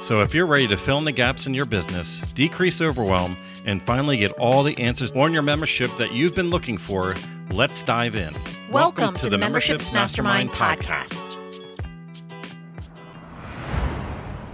[0.00, 3.36] So, if you're ready to fill in the gaps in your business, decrease overwhelm,
[3.66, 7.16] and finally get all the answers on your membership that you've been looking for,
[7.50, 8.32] let's dive in.
[8.70, 11.34] Welcome, Welcome to, to, the Memberships, Mastermind, Mastermind podcast.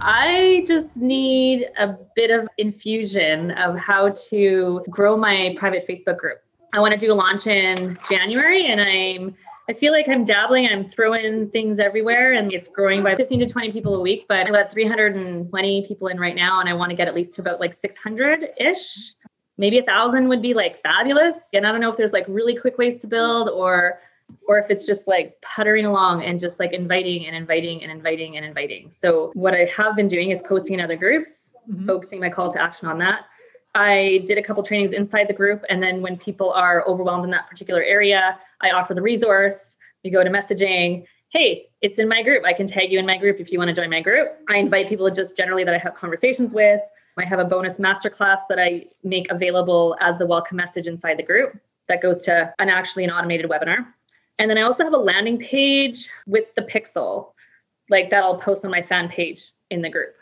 [0.01, 6.41] I just need a bit of infusion of how to grow my private Facebook group.
[6.73, 9.35] I want to do a launch in January and I'm
[9.67, 13.45] I feel like I'm dabbling, I'm throwing things everywhere and it's growing by 15 to
[13.47, 16.91] 20 people a week, but I've got 320 people in right now and I want
[16.91, 19.13] to get at least to about like 600 ish.
[19.57, 21.49] Maybe a thousand would be like fabulous.
[21.53, 23.99] And I don't know if there's like really quick ways to build or
[24.47, 28.37] or if it's just like puttering along and just like inviting and inviting and inviting
[28.37, 28.89] and inviting.
[28.91, 31.85] So what I have been doing is posting in other groups, mm-hmm.
[31.85, 33.25] focusing my call to action on that.
[33.75, 35.63] I did a couple trainings inside the group.
[35.69, 39.77] And then when people are overwhelmed in that particular area, I offer the resource.
[40.03, 41.05] We go to messaging.
[41.29, 42.45] Hey, it's in my group.
[42.45, 44.31] I can tag you in my group if you want to join my group.
[44.47, 46.79] I invite people just generally that I have conversations with.
[47.17, 51.23] I have a bonus masterclass that I make available as the welcome message inside the
[51.23, 53.85] group that goes to an actually an automated webinar.
[54.39, 57.31] And then I also have a landing page with the pixel,
[57.89, 60.15] like that I'll post on my fan page in the group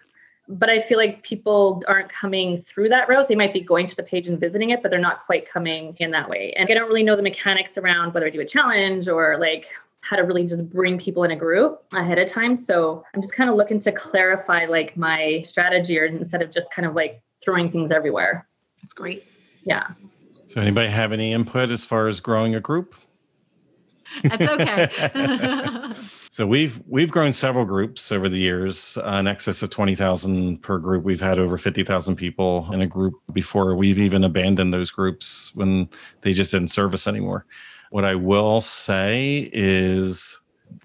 [0.48, 3.28] but I feel like people aren't coming through that route.
[3.28, 5.96] They might be going to the page and visiting it, but they're not quite coming
[6.00, 6.54] in that way.
[6.58, 9.68] And I don't really know the mechanics around whether I do a challenge or like
[10.02, 12.56] how to really just bring people in a group ahead of time.
[12.56, 16.72] So I'm just kind of looking to clarify like my strategy or instead of just
[16.74, 18.46] kind of like throwing things everywhere.
[18.82, 19.24] That's great.
[19.64, 19.88] Yeah.
[20.50, 22.96] So anybody have any input as far as growing a group?
[24.24, 25.94] That's okay.
[26.29, 30.62] so we've we've grown several groups over the years, uh, in excess of twenty thousand
[30.62, 31.03] per group.
[31.03, 33.75] We've had over fifty thousand people in a group before.
[33.75, 35.90] We've even abandoned those groups when
[36.22, 37.46] they just didn't serve us anymore.
[37.90, 40.40] What I will say is,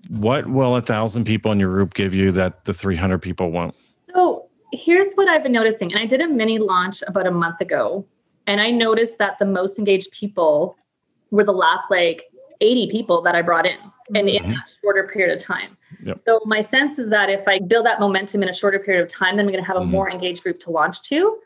[0.08, 3.50] what will a thousand people in your group give you that the three hundred people
[3.50, 3.74] won't?
[4.14, 7.60] So here's what I've been noticing, and I did a mini launch about a month
[7.60, 8.06] ago,
[8.46, 10.76] and I noticed that the most engaged people
[11.30, 12.24] were the last like
[12.60, 13.78] 80 people that I brought in
[14.14, 14.52] and in mm-hmm.
[14.52, 15.76] that shorter period of time.
[16.02, 16.18] Yep.
[16.24, 19.08] So my sense is that if I build that momentum in a shorter period of
[19.08, 19.90] time, then I'm going to have a mm-hmm.
[19.90, 21.38] more engaged group to launch to.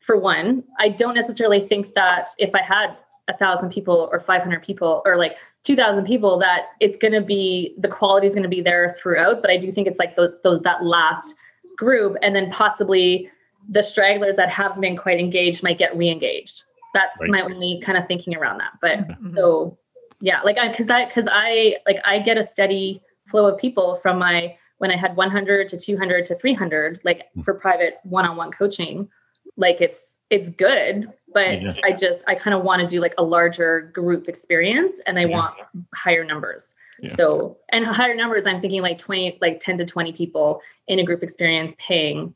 [0.00, 2.96] For one, I don't necessarily think that if I had
[3.30, 7.74] a thousand people or 500 people or like 2000 people that it's going to be
[7.78, 10.38] the quality is going to be there throughout but i do think it's like the,
[10.42, 11.34] the, that last
[11.76, 13.30] group and then possibly
[13.68, 17.30] the stragglers that haven't been quite engaged might get re-engaged that's right.
[17.30, 19.36] my only kind of thinking around that but mm-hmm.
[19.36, 19.78] so
[20.20, 23.98] yeah like i because i because i like i get a steady flow of people
[24.02, 27.42] from my when i had 100 to 200 to 300 like hmm.
[27.42, 29.08] for private one-on-one coaching
[29.56, 31.74] like it's it's good but yeah.
[31.84, 35.24] i just i kind of want to do like a larger group experience and i
[35.24, 35.36] yeah.
[35.36, 35.54] want
[35.94, 37.14] higher numbers yeah.
[37.14, 41.04] so and higher numbers i'm thinking like 20 like 10 to 20 people in a
[41.04, 42.34] group experience paying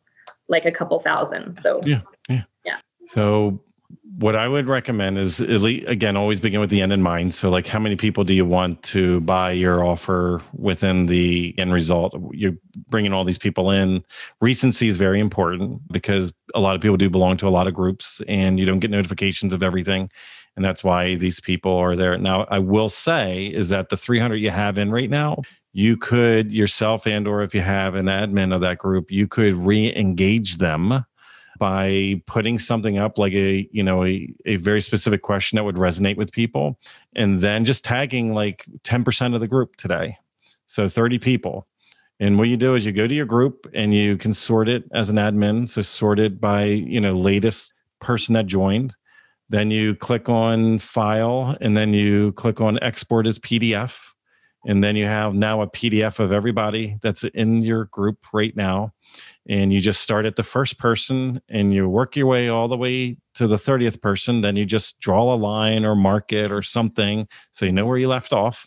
[0.49, 3.61] like a couple thousand so yeah yeah yeah so
[4.19, 7.35] what I would recommend is at least, again, always begin with the end in mind.
[7.35, 11.73] So, like, how many people do you want to buy your offer within the end
[11.73, 12.15] result?
[12.33, 12.57] You're
[12.89, 14.05] bringing all these people in.
[14.41, 17.75] Recency is very important because a lot of people do belong to a lot of
[17.75, 20.11] groups and you don't get notifications of everything.
[20.57, 22.17] And that's why these people are there.
[22.19, 26.53] Now, I will say is that the 300 you have in right now, you could
[26.53, 31.05] yourself and or if you have an admin of that group, you could re-engage them
[31.65, 35.77] by putting something up like a you know a, a very specific question that would
[35.77, 36.79] resonate with people
[37.17, 40.19] and then just tagging like 10% of the group today.
[40.67, 41.67] So 30 people.
[42.21, 44.85] And what you do is you go to your group and you can sort it
[44.93, 45.67] as an admin.
[45.67, 48.95] So sort it by you know latest person that joined.
[49.49, 54.14] Then you click on file and then you click on export as pdf
[54.67, 58.93] and then you have now a pdf of everybody that's in your group right now.
[59.49, 62.77] And you just start at the first person and you work your way all the
[62.77, 64.41] way to the 30th person.
[64.41, 67.99] Then you just draw a line or mark it or something so you know where
[67.99, 68.67] you left off.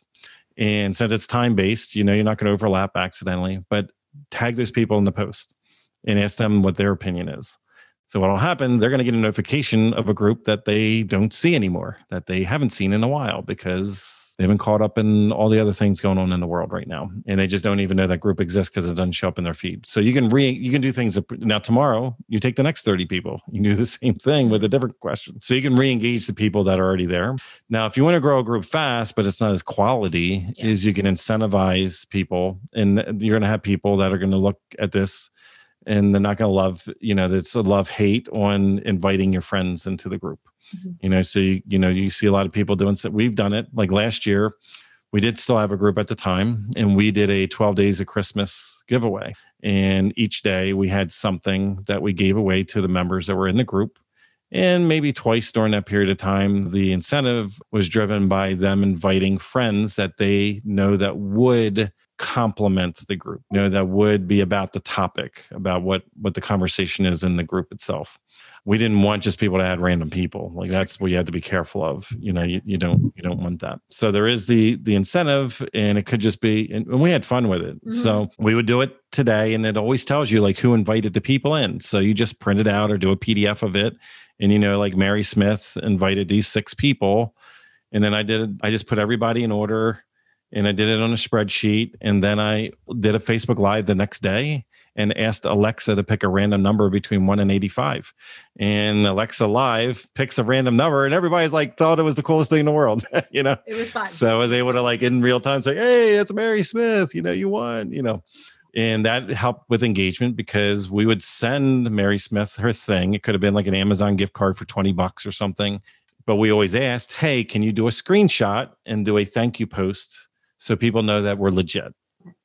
[0.57, 3.91] And since it's time based you know you're not going to overlap accidentally but
[4.31, 5.53] tag those people in the post
[6.07, 7.57] and ask them what their opinion is
[8.07, 11.33] So what'll happen, they're going to get a notification of a group that they don't
[11.33, 15.31] see anymore, that they haven't seen in a while because they've been caught up in
[15.33, 17.09] all the other things going on in the world right now.
[17.27, 19.43] And they just don't even know that group exists because it doesn't show up in
[19.43, 19.85] their feed.
[19.85, 23.05] So you can re you can do things now tomorrow, you take the next 30
[23.07, 23.41] people.
[23.47, 25.41] You can do the same thing with a different question.
[25.41, 27.35] So you can re-engage the people that are already there.
[27.69, 30.65] Now, if you want to grow a group fast, but it's not as quality, yeah.
[30.65, 34.37] is you can incentivize people and you're going to have people that are going to
[34.37, 35.29] look at this
[35.87, 39.41] and they're not going to love you know it's a love hate on inviting your
[39.41, 40.39] friends into the group.
[40.75, 40.91] Mm-hmm.
[41.01, 43.35] you know so you, you know you see a lot of people doing so we've
[43.35, 44.51] done it like last year
[45.13, 48.01] we did still have a group at the time and we did a 12 days
[48.01, 49.33] of christmas giveaway.
[49.61, 53.47] And each day we had something that we gave away to the members that were
[53.47, 53.99] in the group.
[54.51, 59.37] And maybe twice during that period of time the incentive was driven by them inviting
[59.37, 64.73] friends that they know that would complement the group you know that would be about
[64.73, 68.17] the topic about what what the conversation is in the group itself.
[68.65, 71.31] We didn't want just people to add random people like that's what you have to
[71.31, 73.79] be careful of you know you, you don't you don't want that.
[73.89, 77.47] So there is the the incentive and it could just be and, we had fun
[77.47, 77.75] with it.
[77.77, 77.93] Mm-hmm.
[77.93, 81.21] so we would do it today and it always tells you like who invited the
[81.21, 81.79] people in.
[81.79, 83.95] So you just print it out or do a pdf of it
[84.39, 87.35] and you know like mary smith invited these six people
[87.91, 90.03] and then i did i just put everybody in order
[90.51, 91.95] and I did it on a spreadsheet.
[92.01, 94.65] And then I did a Facebook Live the next day
[94.95, 98.13] and asked Alexa to pick a random number between one and 85.
[98.59, 102.49] And Alexa Live picks a random number, and everybody's like, thought it was the coolest
[102.49, 103.57] thing in the world, you know?
[103.67, 104.07] It was fun.
[104.07, 107.21] So I was able to, like, in real time say, hey, it's Mary Smith, you
[107.21, 108.23] know, you won, you know.
[108.75, 113.13] And that helped with engagement because we would send Mary Smith her thing.
[113.13, 115.81] It could have been like an Amazon gift card for 20 bucks or something.
[116.25, 119.67] But we always asked, hey, can you do a screenshot and do a thank you
[119.67, 120.27] post
[120.57, 121.93] so people know that we're legit.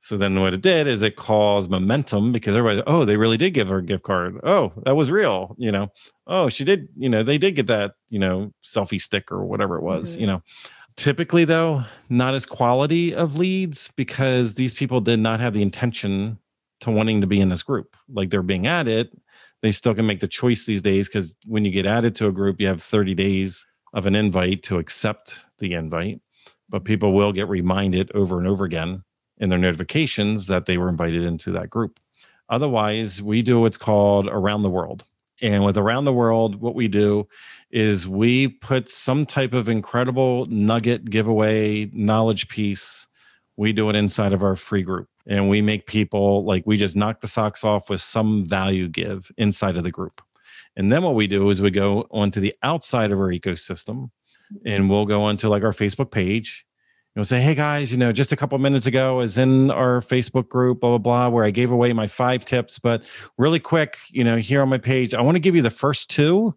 [0.00, 3.50] So then what it did is it caused momentum because everybody, oh, they really did
[3.50, 4.38] give her a gift card.
[4.44, 5.54] Oh, that was real.
[5.58, 5.88] You know,
[6.26, 9.76] oh, she did, you know, they did get that, you know, selfie stick or whatever
[9.76, 10.20] it was, mm-hmm.
[10.20, 10.42] you know.
[10.96, 16.38] Typically, though, not as quality of leads because these people did not have the intention
[16.80, 17.96] to wanting to be in this group.
[18.12, 19.10] Like they're being added,
[19.62, 22.32] they still can make the choice these days because when you get added to a
[22.32, 26.20] group, you have 30 days of an invite to accept the invite
[26.72, 29.04] but people will get reminded over and over again
[29.36, 32.00] in their notifications that they were invited into that group.
[32.48, 35.04] Otherwise, we do what's called around the world.
[35.42, 37.28] And with around the world, what we do
[37.70, 43.06] is we put some type of incredible nugget giveaway knowledge piece.
[43.56, 45.08] We do it inside of our free group.
[45.26, 49.30] And we make people like we just knock the socks off with some value give
[49.36, 50.22] inside of the group.
[50.76, 54.10] And then what we do is we go onto the outside of our ecosystem
[54.64, 56.64] and we'll go onto like our Facebook page.
[57.14, 59.70] And we'll say, hey guys, you know, just a couple minutes ago, I was in
[59.70, 62.78] our Facebook group, blah, blah, blah, where I gave away my five tips.
[62.78, 63.02] But
[63.36, 66.08] really quick, you know, here on my page, I want to give you the first
[66.08, 66.56] two.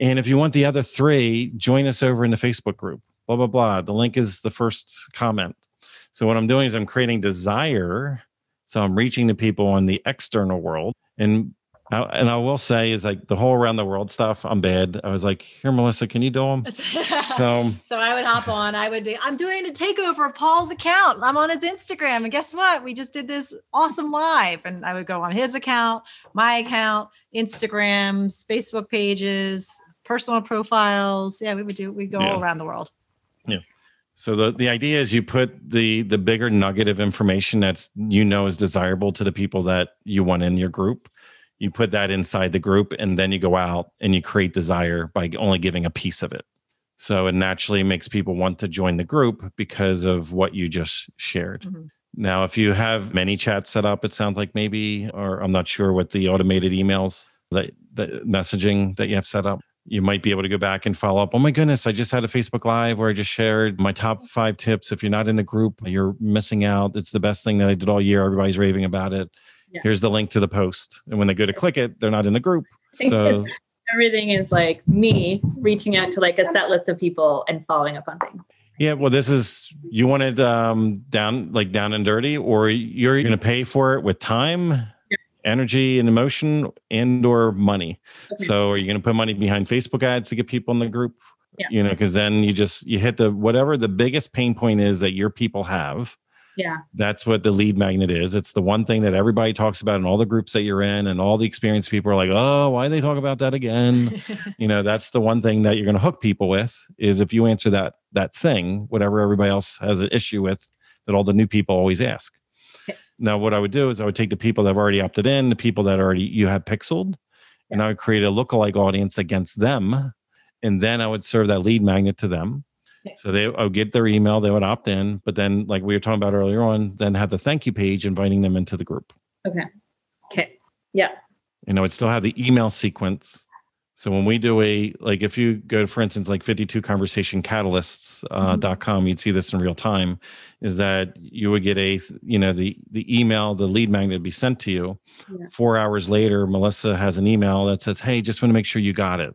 [0.00, 3.36] And if you want the other three, join us over in the Facebook group, blah,
[3.36, 3.80] blah, blah.
[3.80, 5.54] The link is the first comment.
[6.10, 8.22] So what I'm doing is I'm creating desire.
[8.64, 10.94] So I'm reaching the people on the external world.
[11.16, 11.54] And
[11.90, 14.44] and I will say is like the whole around the world stuff.
[14.44, 15.00] I'm bad.
[15.04, 16.66] I was like, here, Melissa, can you do them?
[17.36, 18.74] so, so I would hop on.
[18.74, 19.18] I would be.
[19.20, 21.18] I'm doing a takeover of Paul's account.
[21.22, 22.82] I'm on his Instagram, and guess what?
[22.82, 27.10] We just did this awesome live, and I would go on his account, my account,
[27.34, 29.70] Instagrams, Facebook pages,
[30.04, 31.40] personal profiles.
[31.42, 31.92] Yeah, we would do.
[31.92, 32.32] We go yeah.
[32.32, 32.90] all around the world.
[33.46, 33.58] Yeah.
[34.14, 38.24] So the, the idea is you put the the bigger nugget of information that's you
[38.24, 41.08] know is desirable to the people that you want in your group
[41.62, 45.06] you put that inside the group and then you go out and you create desire
[45.14, 46.44] by only giving a piece of it
[46.96, 51.08] so it naturally makes people want to join the group because of what you just
[51.16, 51.84] shared mm-hmm.
[52.16, 55.92] now if you have ManyChats set up it sounds like maybe or i'm not sure
[55.92, 60.30] what the automated emails that the messaging that you have set up you might be
[60.30, 61.34] able to go back and follow up.
[61.34, 64.24] Oh my goodness, I just had a Facebook Live where I just shared my top
[64.26, 64.92] five tips.
[64.92, 66.94] If you're not in the group, you're missing out.
[66.94, 68.24] It's the best thing that I did all year.
[68.24, 69.28] Everybody's raving about it
[69.72, 69.80] yeah.
[69.82, 72.26] here's the link to the post and when they go to click it they're not
[72.26, 72.64] in the group
[72.94, 73.44] so
[73.92, 77.96] everything is like me reaching out to like a set list of people and following
[77.96, 78.44] up on things
[78.78, 83.32] yeah well this is you wanted um down like down and dirty or you're going
[83.32, 84.70] to pay for it with time
[85.10, 85.16] yeah.
[85.44, 88.00] energy and emotion and or money
[88.32, 88.44] okay.
[88.44, 90.88] so are you going to put money behind facebook ads to get people in the
[90.88, 91.14] group
[91.58, 91.66] yeah.
[91.70, 95.00] you know because then you just you hit the whatever the biggest pain point is
[95.00, 96.16] that your people have
[96.56, 96.78] yeah.
[96.94, 98.34] That's what the lead magnet is.
[98.34, 101.06] It's the one thing that everybody talks about in all the groups that you're in,
[101.06, 104.22] and all the experienced people are like, oh, why they talk about that again?
[104.58, 107.32] you know, that's the one thing that you're going to hook people with is if
[107.32, 110.70] you answer that that thing, whatever everybody else has an issue with,
[111.06, 112.34] that all the new people always ask.
[113.18, 115.26] Now, what I would do is I would take the people that have already opted
[115.26, 117.14] in, the people that already you have pixeled,
[117.70, 120.12] and I would create a lookalike audience against them.
[120.62, 122.64] And then I would serve that lead magnet to them.
[123.16, 126.00] So they would get their email, they would opt in, but then like we were
[126.00, 129.12] talking about earlier on, then have the thank you page inviting them into the group.
[129.46, 129.64] Okay.
[130.32, 130.52] Okay.
[130.92, 131.08] Yeah.
[131.66, 133.46] And I would still have the email sequence.
[133.94, 137.40] So when we do a like if you go to for instance like 52 conversation
[137.42, 138.60] catalysts uh, Mhm.
[138.60, 140.18] dot com you'd see this in real time
[140.60, 144.22] is that you would get a you know the the email the lead magnet would
[144.24, 145.46] be sent to you Yeah.
[145.52, 148.82] 4 hours later Melissa has an email that says hey just want to make sure
[148.82, 149.34] you got it.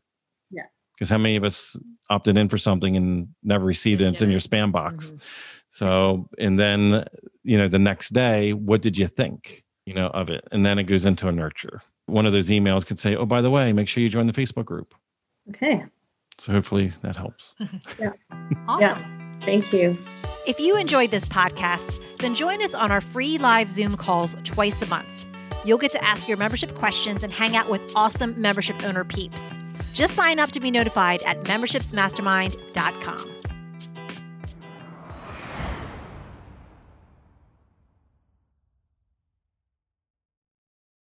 [0.98, 1.77] Because how many of us
[2.10, 5.22] opted in for something and never received it and it's in your spam box Mhm.
[5.70, 7.06] so, and then,
[7.44, 10.48] you know, the next day, what did you think, you know, of it?
[10.51, 11.82] And then it goes into a nurture.
[12.08, 14.34] One of those emails could say, oh, by the way, make sure you join the
[14.34, 14.96] Facebook group.
[15.50, 15.84] Okay.
[16.39, 17.56] So hopefully that helps.
[18.00, 18.12] Yeah.
[18.68, 18.82] Awesome.
[18.82, 19.39] Yeah.
[19.42, 19.98] Thank you.
[20.48, 24.82] If you enjoyed this podcast, then join us on our free live Zoom calls twice
[24.82, 25.25] a month.
[25.66, 29.56] You'll get to ask your membership questions and hang out with awesome membership owner peeps.
[29.94, 33.37] Just sign up to be notified at membershipsmastermind.com.